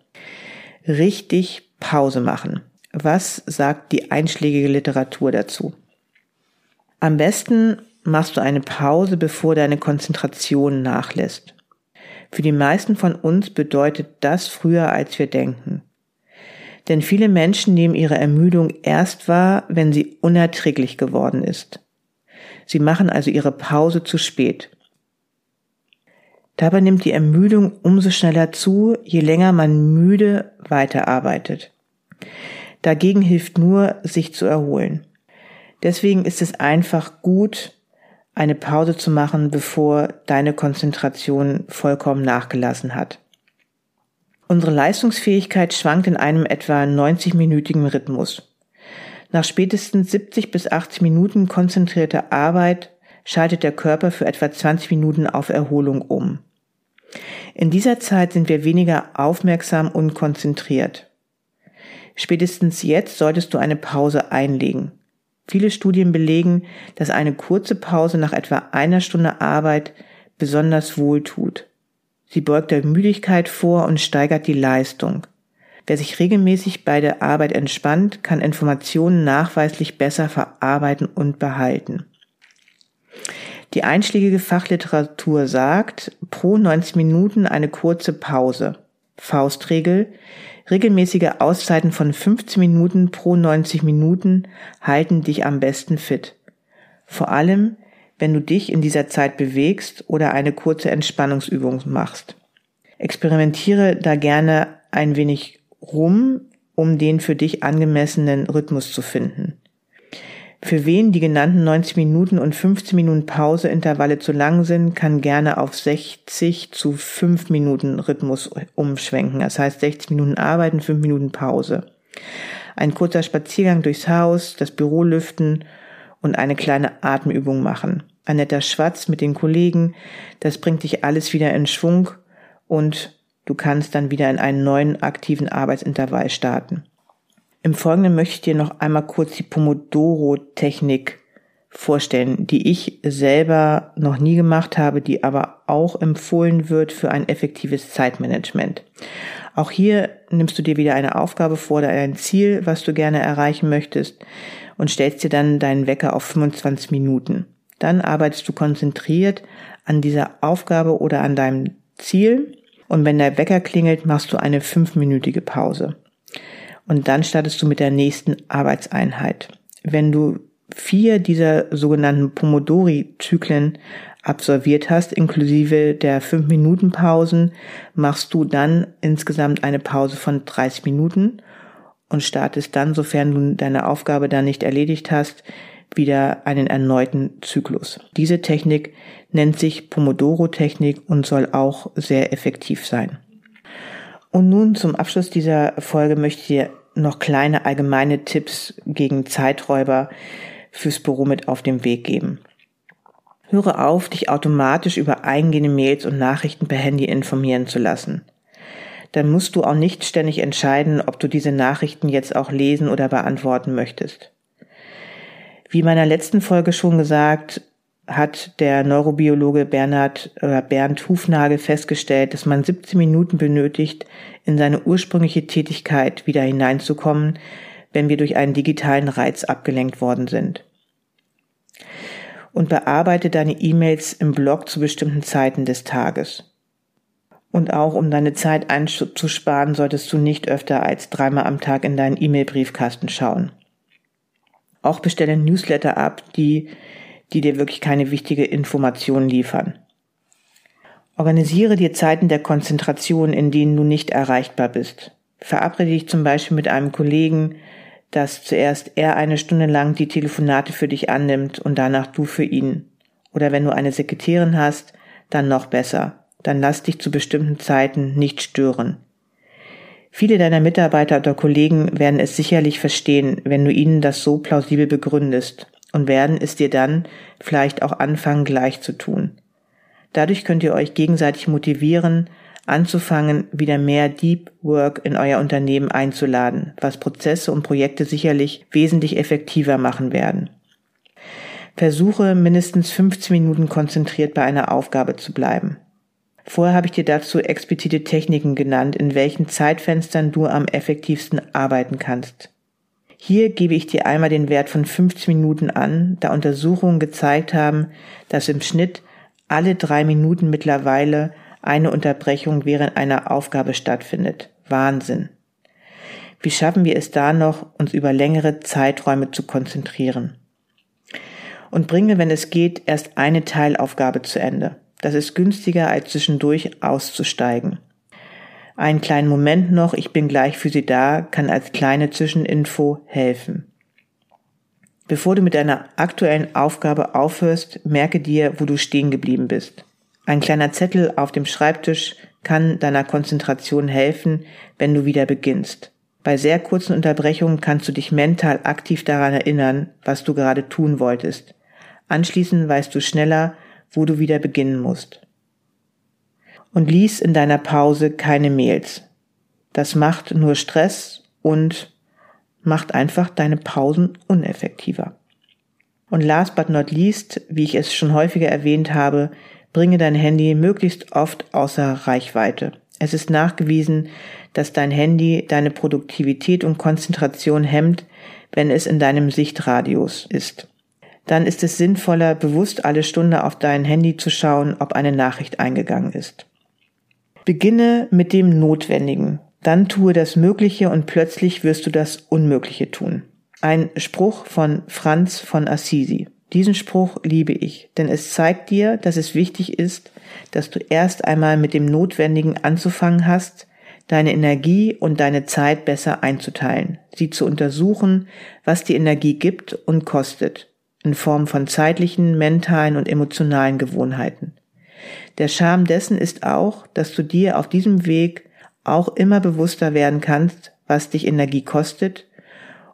richtig 0.87 1.69
Pause 1.79 2.21
machen. 2.21 2.61
Was 2.91 3.43
sagt 3.45 3.91
die 3.91 4.11
einschlägige 4.11 4.67
Literatur 4.67 5.31
dazu? 5.31 5.73
Am 6.99 7.17
besten 7.17 7.81
machst 8.03 8.37
du 8.37 8.41
eine 8.41 8.61
Pause, 8.61 9.17
bevor 9.17 9.55
deine 9.55 9.77
Konzentration 9.77 10.81
nachlässt. 10.81 11.53
Für 12.31 12.41
die 12.41 12.51
meisten 12.51 12.95
von 12.95 13.15
uns 13.15 13.49
bedeutet 13.49 14.07
das 14.19 14.47
früher, 14.47 14.91
als 14.91 15.17
wir 15.19 15.27
denken. 15.27 15.81
Denn 16.87 17.01
viele 17.01 17.29
Menschen 17.29 17.73
nehmen 17.73 17.95
ihre 17.95 18.17
Ermüdung 18.17 18.73
erst 18.83 19.27
wahr, 19.27 19.63
wenn 19.67 19.93
sie 19.93 20.17
unerträglich 20.21 20.97
geworden 20.97 21.43
ist. 21.43 21.79
Sie 22.65 22.79
machen 22.79 23.09
also 23.09 23.29
ihre 23.29 23.51
Pause 23.51 24.03
zu 24.03 24.17
spät. 24.17 24.69
Dabei 26.59 26.81
nimmt 26.81 27.05
die 27.05 27.13
Ermüdung 27.13 27.71
umso 27.83 28.09
schneller 28.09 28.51
zu, 28.51 28.97
je 29.05 29.21
länger 29.21 29.53
man 29.53 29.93
müde 29.93 30.51
weiterarbeitet. 30.67 31.71
Dagegen 32.81 33.21
hilft 33.21 33.57
nur, 33.57 33.95
sich 34.03 34.33
zu 34.33 34.45
erholen. 34.45 35.07
Deswegen 35.83 36.25
ist 36.25 36.41
es 36.41 36.55
einfach 36.55 37.21
gut, 37.21 37.79
eine 38.35 38.55
Pause 38.55 38.97
zu 38.97 39.09
machen, 39.09 39.51
bevor 39.51 40.09
deine 40.25 40.51
Konzentration 40.51 41.63
vollkommen 41.69 42.23
nachgelassen 42.23 42.93
hat. 42.93 43.19
Unsere 44.49 44.73
Leistungsfähigkeit 44.73 45.73
schwankt 45.73 46.07
in 46.07 46.17
einem 46.17 46.45
etwa 46.45 46.83
90-minütigen 46.83 47.87
Rhythmus. 47.87 48.53
Nach 49.31 49.45
spätestens 49.45 50.11
70 50.11 50.51
bis 50.51 50.69
80 50.69 51.03
Minuten 51.03 51.47
konzentrierter 51.47 52.33
Arbeit 52.33 52.91
schaltet 53.23 53.63
der 53.63 53.71
Körper 53.71 54.11
für 54.11 54.25
etwa 54.25 54.51
20 54.51 54.91
Minuten 54.91 55.25
auf 55.25 55.47
Erholung 55.47 56.01
um. 56.01 56.39
In 57.53 57.71
dieser 57.71 57.99
Zeit 57.99 58.33
sind 58.33 58.49
wir 58.49 58.63
weniger 58.63 59.09
aufmerksam 59.13 59.89
und 59.89 60.13
konzentriert. 60.13 61.09
Spätestens 62.15 62.83
jetzt 62.83 63.17
solltest 63.17 63.53
du 63.53 63.57
eine 63.57 63.75
Pause 63.75 64.31
einlegen. 64.31 64.91
Viele 65.47 65.71
Studien 65.71 66.11
belegen, 66.11 66.63
dass 66.95 67.09
eine 67.09 67.33
kurze 67.33 67.75
Pause 67.75 68.17
nach 68.17 68.33
etwa 68.33 68.69
einer 68.71 69.01
Stunde 69.01 69.41
Arbeit 69.41 69.93
besonders 70.37 70.97
wohl 70.97 71.23
tut. 71.23 71.65
Sie 72.27 72.41
beugt 72.41 72.71
der 72.71 72.85
Müdigkeit 72.85 73.49
vor 73.49 73.85
und 73.85 73.99
steigert 73.99 74.45
die 74.45 74.53
Leistung. 74.53 75.25
Wer 75.87 75.97
sich 75.97 76.19
regelmäßig 76.19 76.85
bei 76.85 77.01
der 77.01 77.23
Arbeit 77.23 77.51
entspannt, 77.51 78.23
kann 78.23 78.41
Informationen 78.41 79.23
nachweislich 79.23 79.97
besser 79.97 80.29
verarbeiten 80.29 81.07
und 81.07 81.39
behalten. 81.39 82.05
Die 83.73 83.84
einschlägige 83.84 84.39
Fachliteratur 84.39 85.47
sagt, 85.47 86.17
pro 86.32 86.58
90 86.58 86.95
Minuten 86.95 87.45
eine 87.45 87.67
kurze 87.67 88.13
Pause. 88.13 88.77
Faustregel, 89.17 90.08
regelmäßige 90.71 91.32
Auszeiten 91.39 91.91
von 91.91 92.13
15 92.13 92.60
Minuten 92.60 93.12
pro 93.12 93.36
90 93.36 93.84
Minuten 93.84 94.47
halten 94.82 95.21
dich 95.21 95.45
am 95.45 95.60
besten 95.60 95.97
fit. 95.97 96.36
Vor 97.05 97.29
allem, 97.29 97.75
wenn 98.17 98.34
du 98.34 98.41
dich 98.41 98.71
in 98.71 98.82
dieser 98.82 99.08
Zeit 99.08 99.38
bewegst 99.38 100.05
oder 100.08 100.34
eine 100.34 100.51
kurze 100.51 100.91
Entspannungsübung 100.91 101.82
machst. 101.86 102.36
Experimentiere 102.97 103.95
da 103.95 104.15
gerne 104.15 104.67
ein 104.91 105.15
wenig 105.15 105.60
rum, 105.82 106.41
um 106.75 106.97
den 106.97 107.19
für 107.19 107.36
dich 107.36 107.63
angemessenen 107.63 108.47
Rhythmus 108.47 108.91
zu 108.91 109.01
finden. 109.01 109.48
Für 110.61 110.85
wen 110.85 111.13
die 111.13 111.21
genannten 111.21 111.63
90 111.63 111.95
Minuten 111.95 112.37
und 112.37 112.53
15 112.53 112.95
Minuten 112.95 113.25
Pauseintervalle 113.25 114.19
zu 114.19 114.33
lang 114.33 114.65
sind, 114.65 114.93
kann 114.93 115.21
gerne 115.21 115.57
auf 115.57 115.73
60 115.73 116.71
zu 116.73 116.93
5 116.93 117.49
Minuten 117.49 117.99
Rhythmus 117.99 118.49
umschwenken. 118.75 119.39
Das 119.39 119.57
heißt 119.57 119.79
60 119.79 120.09
Minuten 120.11 120.37
arbeiten, 120.37 120.81
5 120.81 120.99
Minuten 120.99 121.31
Pause. 121.31 121.85
Ein 122.75 122.93
kurzer 122.93 123.23
Spaziergang 123.23 123.81
durchs 123.81 124.09
Haus, 124.09 124.55
das 124.57 124.71
Büro 124.71 125.03
lüften 125.03 125.63
und 126.21 126.37
eine 126.37 126.55
kleine 126.55 127.03
Atemübung 127.03 127.61
machen. 127.61 128.03
Ein 128.25 128.35
netter 128.35 128.61
Schwatz 128.61 129.07
mit 129.07 129.21
den 129.21 129.33
Kollegen, 129.33 129.95
das 130.41 130.57
bringt 130.57 130.83
dich 130.83 131.03
alles 131.03 131.33
wieder 131.33 131.53
in 131.53 131.67
Schwung 131.67 132.09
und 132.67 133.17
du 133.45 133.55
kannst 133.55 133.95
dann 133.95 134.11
wieder 134.11 134.29
in 134.29 134.39
einen 134.39 134.63
neuen 134.63 135.01
aktiven 135.01 135.47
Arbeitsintervall 135.47 136.29
starten. 136.29 136.83
Im 137.61 137.73
Folgenden 137.73 138.15
möchte 138.15 138.35
ich 138.35 138.41
dir 138.41 138.55
noch 138.55 138.79
einmal 138.79 139.05
kurz 139.05 139.35
die 139.35 139.43
Pomodoro-Technik 139.43 141.19
vorstellen, 141.69 142.47
die 142.47 142.69
ich 142.69 142.99
selber 143.03 143.91
noch 143.95 144.17
nie 144.17 144.35
gemacht 144.35 144.77
habe, 144.77 145.01
die 145.01 145.23
aber 145.23 145.61
auch 145.67 146.01
empfohlen 146.01 146.69
wird 146.69 146.91
für 146.91 147.11
ein 147.11 147.27
effektives 147.27 147.91
Zeitmanagement. 147.91 148.83
Auch 149.55 149.71
hier 149.71 150.09
nimmst 150.29 150.57
du 150.57 150.61
dir 150.61 150.77
wieder 150.77 150.95
eine 150.95 151.15
Aufgabe 151.15 151.57
vor 151.57 151.79
oder 151.79 151.89
ein 151.89 152.15
Ziel, 152.15 152.61
was 152.65 152.83
du 152.83 152.93
gerne 152.93 153.19
erreichen 153.19 153.69
möchtest 153.69 154.25
und 154.77 154.89
stellst 154.89 155.23
dir 155.23 155.29
dann 155.29 155.59
deinen 155.59 155.85
Wecker 155.85 156.15
auf 156.15 156.23
25 156.23 156.91
Minuten. 156.91 157.45
Dann 157.77 158.01
arbeitest 158.01 158.47
du 158.47 158.53
konzentriert 158.53 159.43
an 159.85 160.01
dieser 160.01 160.31
Aufgabe 160.41 161.01
oder 161.01 161.21
an 161.21 161.35
deinem 161.35 161.71
Ziel 161.97 162.57
und 162.87 163.05
wenn 163.05 163.19
der 163.19 163.37
Wecker 163.37 163.59
klingelt, 163.59 164.05
machst 164.05 164.33
du 164.33 164.37
eine 164.37 164.61
fünfminütige 164.61 165.41
Pause. 165.41 165.97
Und 166.89 167.08
dann 167.08 167.23
startest 167.23 167.62
du 167.62 167.67
mit 167.67 167.80
der 167.80 167.91
nächsten 167.91 168.36
Arbeitseinheit. 168.47 169.47
Wenn 169.84 170.12
du 170.12 170.39
vier 170.75 171.19
dieser 171.19 171.65
sogenannten 171.75 172.32
Pomodori-Zyklen 172.32 173.78
absolviert 174.23 174.89
hast, 174.89 175.13
inklusive 175.13 175.93
der 175.93 176.19
5-Minuten-Pausen, 176.19 177.52
machst 177.93 178.34
du 178.34 178.43
dann 178.43 178.88
insgesamt 179.02 179.63
eine 179.63 179.78
Pause 179.78 180.17
von 180.17 180.45
30 180.45 180.84
Minuten 180.84 181.43
und 182.10 182.23
startest 182.23 182.75
dann, 182.75 182.95
sofern 182.95 183.34
du 183.36 183.56
deine 183.56 183.88
Aufgabe 183.88 184.28
dann 184.28 184.45
nicht 184.45 184.63
erledigt 184.63 185.12
hast, 185.12 185.43
wieder 185.93 186.47
einen 186.47 186.65
erneuten 186.65 187.34
Zyklus. 187.41 187.99
Diese 188.17 188.41
Technik 188.41 188.95
nennt 189.32 189.60
sich 189.60 189.91
Pomodoro-Technik 189.91 191.04
und 191.08 191.28
soll 191.28 191.49
auch 191.52 191.91
sehr 191.95 192.34
effektiv 192.34 192.88
sein. 192.88 193.19
Und 194.32 194.49
nun 194.49 194.73
zum 194.75 194.95
Abschluss 194.95 195.30
dieser 195.30 195.73
Folge 195.80 196.15
möchte 196.15 196.41
ich 196.41 196.47
dir 196.47 196.69
noch 197.01 197.19
kleine 197.19 197.65
allgemeine 197.65 198.25
Tipps 198.25 198.73
gegen 198.85 199.25
Zeiträuber 199.25 200.09
fürs 200.71 200.99
Büro 200.99 201.25
mit 201.25 201.47
auf 201.47 201.62
den 201.62 201.83
Weg 201.83 202.03
geben. 202.03 202.39
Höre 203.49 203.85
auf, 203.88 204.09
dich 204.09 204.29
automatisch 204.29 204.97
über 204.97 205.23
eingehende 205.23 205.69
Mails 205.69 206.05
und 206.05 206.17
Nachrichten 206.17 206.67
per 206.67 206.77
Handy 206.77 207.05
informieren 207.05 207.65
zu 207.65 207.79
lassen. 207.79 208.23
Dann 209.12 209.31
musst 209.31 209.55
du 209.55 209.63
auch 209.63 209.73
nicht 209.73 210.03
ständig 210.03 210.39
entscheiden, 210.39 211.01
ob 211.01 211.19
du 211.19 211.27
diese 211.27 211.51
Nachrichten 211.51 212.09
jetzt 212.09 212.35
auch 212.35 212.51
lesen 212.51 212.89
oder 212.89 213.09
beantworten 213.09 213.73
möchtest. 213.73 214.31
Wie 215.69 215.79
in 215.79 215.85
meiner 215.85 216.05
letzten 216.05 216.41
Folge 216.41 216.73
schon 216.73 216.97
gesagt, 216.99 217.62
hat 218.05 218.59
der 218.59 218.83
Neurobiologe 218.83 219.65
Bernhard 219.65 220.31
oder 220.41 220.62
Bernd 220.62 221.07
Hufnagel 221.07 221.57
festgestellt, 221.57 222.33
dass 222.33 222.45
man 222.45 222.63
17 222.63 222.97
Minuten 222.97 223.38
benötigt, 223.38 224.05
in 224.49 224.57
seine 224.57 224.81
ursprüngliche 224.81 225.47
Tätigkeit 225.47 226.27
wieder 226.27 226.41
hineinzukommen, 226.41 227.39
wenn 227.93 228.09
wir 228.09 228.17
durch 228.17 228.35
einen 228.35 228.53
digitalen 228.53 229.07
Reiz 229.07 229.43
abgelenkt 229.43 230.01
worden 230.01 230.27
sind 230.27 230.65
und 232.51 232.69
bearbeite 232.69 233.29
deine 233.29 233.53
E-Mails 233.53 234.13
im 234.13 234.31
Blog 234.31 234.67
zu 234.67 234.79
bestimmten 234.79 235.21
Zeiten 235.21 235.65
des 235.65 235.83
Tages. 235.83 236.51
Und 237.51 237.73
auch 237.73 237.93
um 237.93 238.12
deine 238.12 238.33
Zeit 238.33 238.69
einzusparen, 238.69 239.75
solltest 239.75 240.12
du 240.12 240.17
nicht 240.17 240.49
öfter 240.49 240.83
als 240.83 241.09
dreimal 241.09 241.45
am 241.45 241.59
Tag 241.59 241.83
in 241.83 241.95
deinen 241.95 242.21
E-Mail-Briefkasten 242.21 243.09
schauen. 243.09 243.51
Auch 244.81 244.99
bestelle 244.99 245.38
Newsletter 245.38 245.97
ab, 245.97 246.23
die, 246.33 246.69
die 247.33 247.41
dir 247.41 247.57
wirklich 247.57 247.81
keine 247.81 248.12
wichtige 248.12 248.45
Information 248.45 249.29
liefern. 249.29 249.79
Organisiere 251.19 251.75
dir 251.75 251.91
Zeiten 251.91 252.29
der 252.29 252.39
Konzentration, 252.39 253.34
in 253.34 253.51
denen 253.51 253.75
du 253.75 253.84
nicht 253.84 254.10
erreichbar 254.10 254.69
bist. 254.69 255.12
Verabrede 255.39 255.91
dich 255.91 256.08
zum 256.08 256.23
Beispiel 256.23 256.55
mit 256.55 256.69
einem 256.69 256.93
Kollegen, 256.93 257.55
dass 258.10 258.45
zuerst 258.45 258.93
er 258.95 259.17
eine 259.17 259.38
Stunde 259.38 259.65
lang 259.65 259.95
die 259.95 260.08
Telefonate 260.08 260.71
für 260.71 260.88
dich 260.88 261.10
annimmt 261.10 261.60
und 261.60 261.77
danach 261.77 262.08
du 262.08 262.23
für 262.23 262.45
ihn. 262.45 262.86
Oder 263.34 263.51
wenn 263.51 263.65
du 263.65 263.71
eine 263.71 263.91
Sekretärin 263.91 264.58
hast, 264.58 264.93
dann 265.29 265.49
noch 265.49 265.65
besser. 265.65 266.23
Dann 266.41 266.62
lass 266.62 266.84
dich 266.84 267.01
zu 267.01 267.12
bestimmten 267.12 267.60
Zeiten 267.60 268.15
nicht 268.15 268.41
stören. 268.41 268.95
Viele 270.12 270.38
deiner 270.38 270.62
Mitarbeiter 270.62 271.17
oder 271.17 271.34
Kollegen 271.34 271.99
werden 271.99 272.21
es 272.21 272.38
sicherlich 272.38 272.79
verstehen, 272.79 273.41
wenn 273.43 273.65
du 273.65 273.73
ihnen 273.73 273.99
das 273.99 274.23
so 274.23 274.38
plausibel 274.38 274.88
begründest 274.88 275.67
und 275.91 276.08
werden 276.08 276.38
es 276.39 276.55
dir 276.55 276.69
dann 276.69 277.10
vielleicht 277.41 277.82
auch 277.82 277.99
anfangen 277.99 278.45
gleich 278.45 278.79
zu 278.79 278.93
tun. 278.93 279.32
Dadurch 280.13 280.43
könnt 280.43 280.63
ihr 280.63 280.73
euch 280.73 280.93
gegenseitig 280.93 281.47
motivieren, 281.47 282.29
anzufangen, 282.65 283.47
wieder 283.51 283.77
mehr 283.77 284.09
Deep 284.09 284.51
Work 284.61 285.01
in 285.03 285.17
euer 285.17 285.39
Unternehmen 285.39 285.91
einzuladen, 285.91 286.73
was 286.79 286.99
Prozesse 286.99 287.51
und 287.51 287.63
Projekte 287.63 288.05
sicherlich 288.05 288.65
wesentlich 288.71 289.17
effektiver 289.17 289.77
machen 289.77 290.13
werden. 290.13 290.49
Versuche 291.75 292.35
mindestens 292.35 292.91
15 292.91 293.41
Minuten 293.41 293.69
konzentriert 293.69 294.33
bei 294.33 294.43
einer 294.43 294.71
Aufgabe 294.71 295.15
zu 295.15 295.33
bleiben. 295.33 295.77
Vorher 296.43 296.75
habe 296.75 296.87
ich 296.87 296.91
dir 296.91 297.05
dazu 297.05 297.39
explizite 297.39 298.03
Techniken 298.03 298.55
genannt, 298.55 298.95
in 298.95 299.13
welchen 299.13 299.47
Zeitfenstern 299.47 300.31
du 300.31 300.47
am 300.47 300.65
effektivsten 300.65 301.41
arbeiten 301.53 301.99
kannst. 301.99 302.49
Hier 303.17 303.49
gebe 303.49 303.75
ich 303.75 303.85
dir 303.85 304.05
einmal 304.05 304.29
den 304.29 304.49
Wert 304.49 304.69
von 304.69 304.85
15 304.85 305.35
Minuten 305.37 305.69
an, 305.69 306.17
da 306.21 306.33
Untersuchungen 306.33 306.99
gezeigt 306.99 307.53
haben, 307.53 307.87
dass 308.29 308.49
im 308.49 308.61
Schnitt 308.61 309.03
alle 309.49 309.75
drei 309.75 310.03
Minuten 310.05 310.49
mittlerweile 310.49 311.33
eine 311.62 311.91
Unterbrechung 311.91 312.65
während 312.65 312.95
einer 312.95 313.31
Aufgabe 313.31 313.73
stattfindet. 313.73 314.49
Wahnsinn. 314.69 315.29
Wie 316.41 316.51
schaffen 316.51 316.85
wir 316.85 316.95
es 316.95 317.12
da 317.12 317.33
noch, 317.33 317.67
uns 317.77 317.93
über 317.93 318.13
längere 318.13 318.62
Zeiträume 318.62 319.31
zu 319.31 319.43
konzentrieren? 319.43 320.38
Und 321.69 321.88
bringe, 321.88 322.17
wenn 322.17 322.31
es 322.31 322.49
geht, 322.49 322.83
erst 322.85 323.17
eine 323.17 323.43
Teilaufgabe 323.43 324.21
zu 324.21 324.39
Ende. 324.39 324.77
Das 325.01 325.13
ist 325.13 325.35
günstiger, 325.35 325.89
als 325.89 326.12
zwischendurch 326.12 326.81
auszusteigen. 326.81 327.79
Einen 328.75 329.01
kleinen 329.01 329.27
Moment 329.27 329.71
noch, 329.71 329.93
ich 329.93 330.13
bin 330.13 330.29
gleich 330.29 330.57
für 330.57 330.69
Sie 330.69 330.85
da, 330.85 331.21
kann 331.21 331.49
als 331.49 331.73
kleine 331.73 332.09
Zwischeninfo 332.09 333.01
helfen. 333.05 333.68
Bevor 335.09 335.35
du 335.35 335.41
mit 335.41 335.55
deiner 335.55 335.85
aktuellen 335.95 336.55
Aufgabe 336.55 337.15
aufhörst, 337.15 337.83
merke 337.83 338.19
dir, 338.19 338.53
wo 338.59 338.65
du 338.65 338.77
stehen 338.77 339.09
geblieben 339.09 339.47
bist. 339.47 339.83
Ein 340.27 340.39
kleiner 340.39 340.71
Zettel 340.71 341.13
auf 341.15 341.31
dem 341.31 341.45
Schreibtisch 341.45 342.15
kann 342.43 342.77
deiner 342.77 343.03
Konzentration 343.03 343.87
helfen, 343.87 344.45
wenn 344.77 344.93
du 344.93 345.05
wieder 345.05 345.25
beginnst. 345.25 345.91
Bei 346.23 346.37
sehr 346.37 346.59
kurzen 346.59 346.93
Unterbrechungen 346.93 347.59
kannst 347.59 347.87
du 347.87 347.91
dich 347.91 348.11
mental 348.11 348.59
aktiv 348.63 349.03
daran 349.03 349.33
erinnern, 349.33 349.89
was 350.05 350.23
du 350.23 350.35
gerade 350.35 350.69
tun 350.69 350.99
wolltest. 350.99 351.55
Anschließend 352.07 352.69
weißt 352.69 352.93
du 352.93 353.01
schneller, 353.01 353.55
wo 353.89 354.05
du 354.05 354.19
wieder 354.19 354.37
beginnen 354.37 354.79
musst. 354.79 355.21
Und 356.71 356.91
lies 356.91 357.19
in 357.19 357.33
deiner 357.33 357.57
Pause 357.57 358.11
keine 358.11 358.51
Mails. 358.51 359.01
Das 359.73 359.95
macht 359.95 360.35
nur 360.35 360.53
Stress 360.53 361.23
und 361.41 361.91
macht 362.61 362.93
einfach 362.93 363.29
deine 363.29 363.57
Pausen 363.57 364.17
uneffektiver. 364.27 365.15
Und 366.09 366.21
last 366.21 366.55
but 366.55 366.69
not 366.69 366.91
least, 366.91 367.41
wie 367.49 367.63
ich 367.63 367.75
es 367.75 367.93
schon 367.93 368.13
häufiger 368.13 368.47
erwähnt 368.47 368.93
habe, 368.93 369.31
bringe 369.73 369.97
dein 369.97 370.15
Handy 370.15 370.55
möglichst 370.55 371.11
oft 371.11 371.53
außer 371.53 371.93
Reichweite. 372.05 372.73
Es 372.99 373.13
ist 373.13 373.29
nachgewiesen, 373.29 374.09
dass 374.53 374.73
dein 374.73 374.91
Handy 374.91 375.45
deine 375.47 375.71
Produktivität 375.71 376.63
und 376.63 376.77
Konzentration 376.77 377.63
hemmt, 377.63 378.05
wenn 378.51 378.71
es 378.71 378.87
in 378.87 378.99
deinem 378.99 379.31
Sichtradius 379.31 380.25
ist. 380.29 380.67
Dann 381.27 381.45
ist 381.45 381.63
es 381.63 381.77
sinnvoller, 381.77 382.33
bewusst 382.33 382.85
alle 382.85 383.03
Stunde 383.03 383.43
auf 383.43 383.57
dein 383.57 383.85
Handy 383.85 384.17
zu 384.17 384.31
schauen, 384.31 384.75
ob 384.79 384.93
eine 384.93 385.11
Nachricht 385.11 385.59
eingegangen 385.59 386.11
ist. 386.11 386.47
Beginne 387.45 388.07
mit 388.09 388.33
dem 388.33 388.59
Notwendigen, 388.59 389.39
dann 389.61 389.87
tue 389.87 390.13
das 390.13 390.35
Mögliche 390.35 390.89
und 390.89 391.05
plötzlich 391.05 391.63
wirst 391.63 391.85
du 391.85 391.89
das 391.89 392.17
Unmögliche 392.17 392.91
tun. 392.91 393.23
Ein 393.61 393.89
Spruch 393.97 394.45
von 394.45 394.83
Franz 394.87 395.39
von 395.39 395.67
Assisi. 395.67 396.27
Diesen 396.53 396.73
Spruch 396.73 397.17
liebe 397.23 397.53
ich, 397.53 397.91
denn 397.97 398.07
es 398.07 398.33
zeigt 398.33 398.69
dir, 398.69 398.97
dass 398.97 399.17
es 399.17 399.35
wichtig 399.35 399.77
ist, 399.77 400.11
dass 400.51 400.69
du 400.69 400.79
erst 400.79 401.25
einmal 401.25 401.57
mit 401.57 401.73
dem 401.73 401.85
Notwendigen 401.85 402.57
anzufangen 402.57 403.27
hast, 403.27 403.67
deine 404.07 404.33
Energie 404.33 404.95
und 404.95 405.19
deine 405.19 405.45
Zeit 405.45 405.85
besser 405.85 406.23
einzuteilen, 406.23 406.97
sie 407.15 407.29
zu 407.29 407.45
untersuchen, 407.45 408.27
was 408.65 408.83
die 408.83 408.95
Energie 408.95 409.35
gibt 409.35 409.73
und 409.73 410.05
kostet, 410.05 410.73
in 411.03 411.13
Form 411.13 411.45
von 411.45 411.67
zeitlichen, 411.67 412.37
mentalen 412.37 412.95
und 412.95 413.07
emotionalen 413.07 413.77
Gewohnheiten. 413.77 414.53
Der 415.37 415.47
Charme 415.47 415.85
dessen 415.85 416.17
ist 416.17 416.43
auch, 416.43 416.87
dass 416.87 417.13
du 417.13 417.23
dir 417.23 417.59
auf 417.59 417.69
diesem 417.69 418.07
Weg 418.07 418.48
auch 418.91 419.15
immer 419.15 419.39
bewusster 419.39 419.93
werden 419.93 420.21
kannst, 420.21 420.71
was 420.88 421.10
dich 421.10 421.28
Energie 421.28 421.63
kostet 421.63 422.25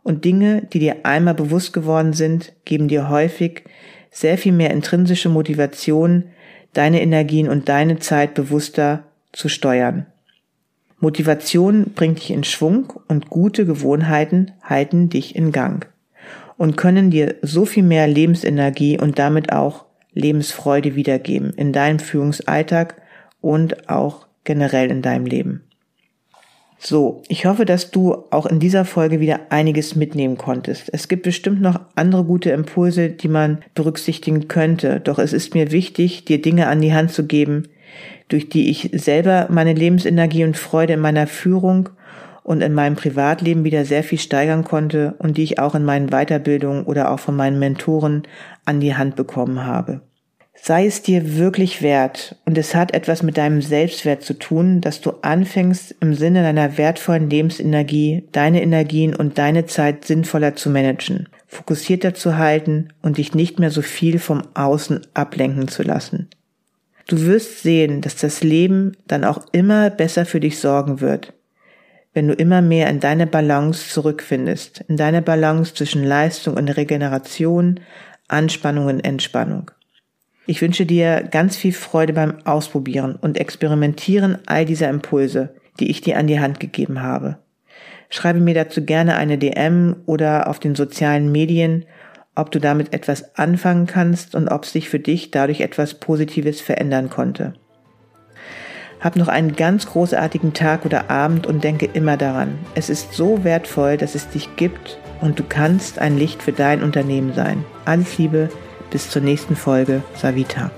und 0.04 0.24
Dinge, 0.24 0.68
die 0.72 0.80
dir 0.80 0.98
einmal 1.04 1.34
bewusst 1.34 1.74
geworden 1.74 2.14
sind, 2.14 2.54
geben 2.64 2.88
dir 2.88 3.10
häufig 3.10 3.64
sehr 4.12 4.38
viel 4.38 4.52
mehr 4.52 4.72
intrinsische 4.72 5.30
Motivation, 5.30 6.26
deine 6.74 7.02
Energien 7.02 7.50
und 7.50 7.70
deine 7.70 8.00
Zeit 8.00 8.34
bewusster 8.34 9.04
zu 9.34 9.50
steuern. 9.50 10.06
Motivation 11.00 11.92
bringt 11.96 12.20
dich 12.20 12.32
in 12.32 12.44
Schwung 12.44 12.94
und 13.08 13.30
gute 13.30 13.66
Gewohnheiten 13.66 14.52
halten 14.64 15.10
dich 15.10 15.36
in 15.36 15.52
Gang. 15.52 15.88
und 16.58 16.78
können 16.78 17.12
dir 17.12 17.36
so 17.42 17.66
viel 17.66 17.84
mehr 17.84 18.08
Lebensenergie 18.08 18.98
und 18.98 19.20
damit 19.20 19.52
auch 19.52 19.86
Lebensfreude 20.14 20.96
wiedergeben 20.96 21.52
in 21.52 21.74
deinem 21.74 22.00
Führungsalltag 22.00 23.02
und 23.42 23.90
auch 23.90 24.28
generell 24.46 24.90
in 24.90 25.02
deinem 25.02 25.26
Leben. 25.26 25.64
So, 26.78 27.24
ich 27.30 27.46
hoffe, 27.46 27.66
dass 27.66 27.90
du 27.90 28.26
auch 28.32 28.46
in 28.46 28.60
dieser 28.60 28.86
Folge 28.86 29.20
wieder 29.20 29.40
einiges 29.50 29.96
mitnehmen 29.96 30.38
konntest. 30.38 30.90
Es 30.92 31.08
gibt 31.08 31.24
bestimmt 31.24 31.62
noch 31.62 31.80
andere 31.96 32.26
gute 32.26 32.52
Impulse, 32.52 33.10
die 33.10 33.28
man 33.28 33.60
berücksichtigen 33.74 34.48
könnte, 34.48 35.00
doch 35.00 35.18
es 35.18 35.34
ist 35.34 35.56
mir 35.56 35.72
wichtig, 35.72 36.26
dir 36.26 36.42
Dinge 36.42 36.68
an 36.68 36.82
die 36.82 36.94
Hand 36.94 37.12
zu 37.12 37.26
geben, 37.26 37.70
durch 38.28 38.50
die 38.50 38.70
ich 38.70 38.90
selber 38.94 39.48
meine 39.50 39.74
Lebensenergie 39.74 40.44
und 40.44 40.58
Freude 40.58 40.94
in 40.94 41.00
meiner 41.00 41.28
Führung 41.28 41.90
und 42.44 42.62
in 42.62 42.74
meinem 42.74 42.96
Privatleben 42.96 43.64
wieder 43.64 43.86
sehr 43.86 44.04
viel 44.04 44.20
steigern 44.20 44.64
konnte 44.64 45.16
und 45.18 45.38
die 45.38 45.44
ich 45.44 45.60
auch 45.60 45.74
in 45.74 45.86
meinen 45.86 46.10
Weiterbildungen 46.10 46.84
oder 46.84 47.12
auch 47.12 47.20
von 47.20 47.36
meinen 47.36 47.58
Mentoren 47.58 48.24
an 48.66 48.80
die 48.80 48.96
Hand 48.96 49.16
bekommen 49.16 49.66
habe. 49.66 50.02
Sei 50.67 50.88
es 50.88 51.04
dir 51.04 51.38
wirklich 51.38 51.84
wert 51.84 52.38
und 52.43 52.58
es 52.58 52.73
hat 52.73 52.95
etwas 52.95 53.21
mit 53.21 53.38
deinem 53.38 53.62
Selbstwert 53.62 54.23
zu 54.23 54.34
tun, 54.34 54.82
dass 54.82 54.99
du 54.99 55.12
anfängst, 55.21 55.93
im 55.99 56.15
Sinne 56.15 56.41
deiner 56.41 56.80
wertvollen 56.80 57.30
Lebensenergie 57.30 58.28
deine 58.32 58.63
Energien 58.63 59.15
und 59.15 59.38
deine 59.38 59.67
Zeit 59.67 60.06
sinnvoller 60.06 60.56
zu 60.56 60.71
managen, 60.71 61.30
fokussierter 61.45 62.15
zu 62.15 62.39
halten 62.39 62.88
und 63.04 63.19
dich 63.19 63.36
nicht 63.36 63.60
mehr 63.60 63.69
so 63.69 63.84
viel 63.84 64.17
vom 64.17 64.41
Außen 64.56 65.01
ablenken 65.13 65.67
zu 65.67 65.84
lassen. 65.84 66.30
Du 67.08 67.21
wirst 67.28 67.62
sehen, 67.62 68.01
dass 68.01 68.15
das 68.15 68.41
Leben 68.41 68.97
dann 69.06 69.23
auch 69.23 69.45
immer 69.51 69.91
besser 69.91 70.25
für 70.25 70.39
dich 70.39 70.58
sorgen 70.58 70.99
wird, 70.99 71.34
wenn 72.15 72.28
du 72.28 72.34
immer 72.34 72.63
mehr 72.63 72.89
in 72.89 72.99
deine 72.99 73.28
Balance 73.28 73.88
zurückfindest, 73.89 74.84
in 74.88 74.97
deine 74.97 75.21
Balance 75.21 75.75
zwischen 75.75 76.04
Leistung 76.04 76.56
und 76.56 76.69
Regeneration, 76.69 77.82
Anspannung 78.28 78.88
und 78.88 79.01
Entspannung. 79.01 79.69
Ich 80.48 80.62
wünsche 80.62 80.86
dir 80.86 81.28
ganz 81.32 81.56
viel 81.56 81.74
Freude 81.74 82.14
beim 82.14 82.36
Ausprobieren 82.46 83.16
und 83.16 83.38
Experimentieren 83.38 84.38
all 84.46 84.66
dieser 84.66 84.90
Impulse, 84.90 85.56
die 85.80 85.90
ich 85.90 86.02
dir 86.02 86.18
an 86.18 86.28
die 86.28 86.40
Hand 86.40 86.60
gegeben 86.60 87.02
habe. 87.02 87.38
Schreibe 88.10 88.40
mir 88.40 88.54
dazu 88.54 88.86
gerne 88.86 89.16
eine 89.16 89.38
DM 89.38 89.96
oder 90.06 90.48
auf 90.48 90.60
den 90.60 90.76
sozialen 90.76 91.32
Medien, 91.32 91.86
ob 92.36 92.52
du 92.52 92.60
damit 92.60 92.94
etwas 92.94 93.36
anfangen 93.38 93.88
kannst 93.88 94.36
und 94.36 94.48
ob 94.50 94.66
sich 94.66 94.90
für 94.90 95.00
dich 95.00 95.32
dadurch 95.32 95.62
etwas 95.62 95.96
Positives 95.96 96.62
verändern 96.62 97.10
konnte. 97.10 97.54
Hab 99.00 99.16
noch 99.16 99.28
einen 99.28 99.56
ganz 99.56 99.88
großartigen 99.88 100.54
Tag 100.54 100.86
oder 100.86 101.10
Abend 101.10 101.48
und 101.48 101.64
denke 101.64 101.90
immer 101.92 102.18
daran, 102.18 102.58
es 102.76 102.90
ist 102.90 103.14
so 103.14 103.44
wertvoll, 103.44 103.98
dass 103.98 104.16
es 104.16 104.30
dich 104.30 104.56
gibt 104.56 105.00
und 105.22 105.40
du 105.40 105.44
kannst 105.44 106.00
ein 106.00 106.18
Licht 106.18 106.44
für 106.44 106.52
dein 106.52 106.84
Unternehmen 106.84 107.34
sein. 107.34 107.66
Alles 107.86 108.18
Liebe, 108.18 108.50
bis 108.89 109.10
zur 109.10 109.21
nächsten 109.21 109.56
Folge. 109.56 110.04
Savita. 110.15 110.71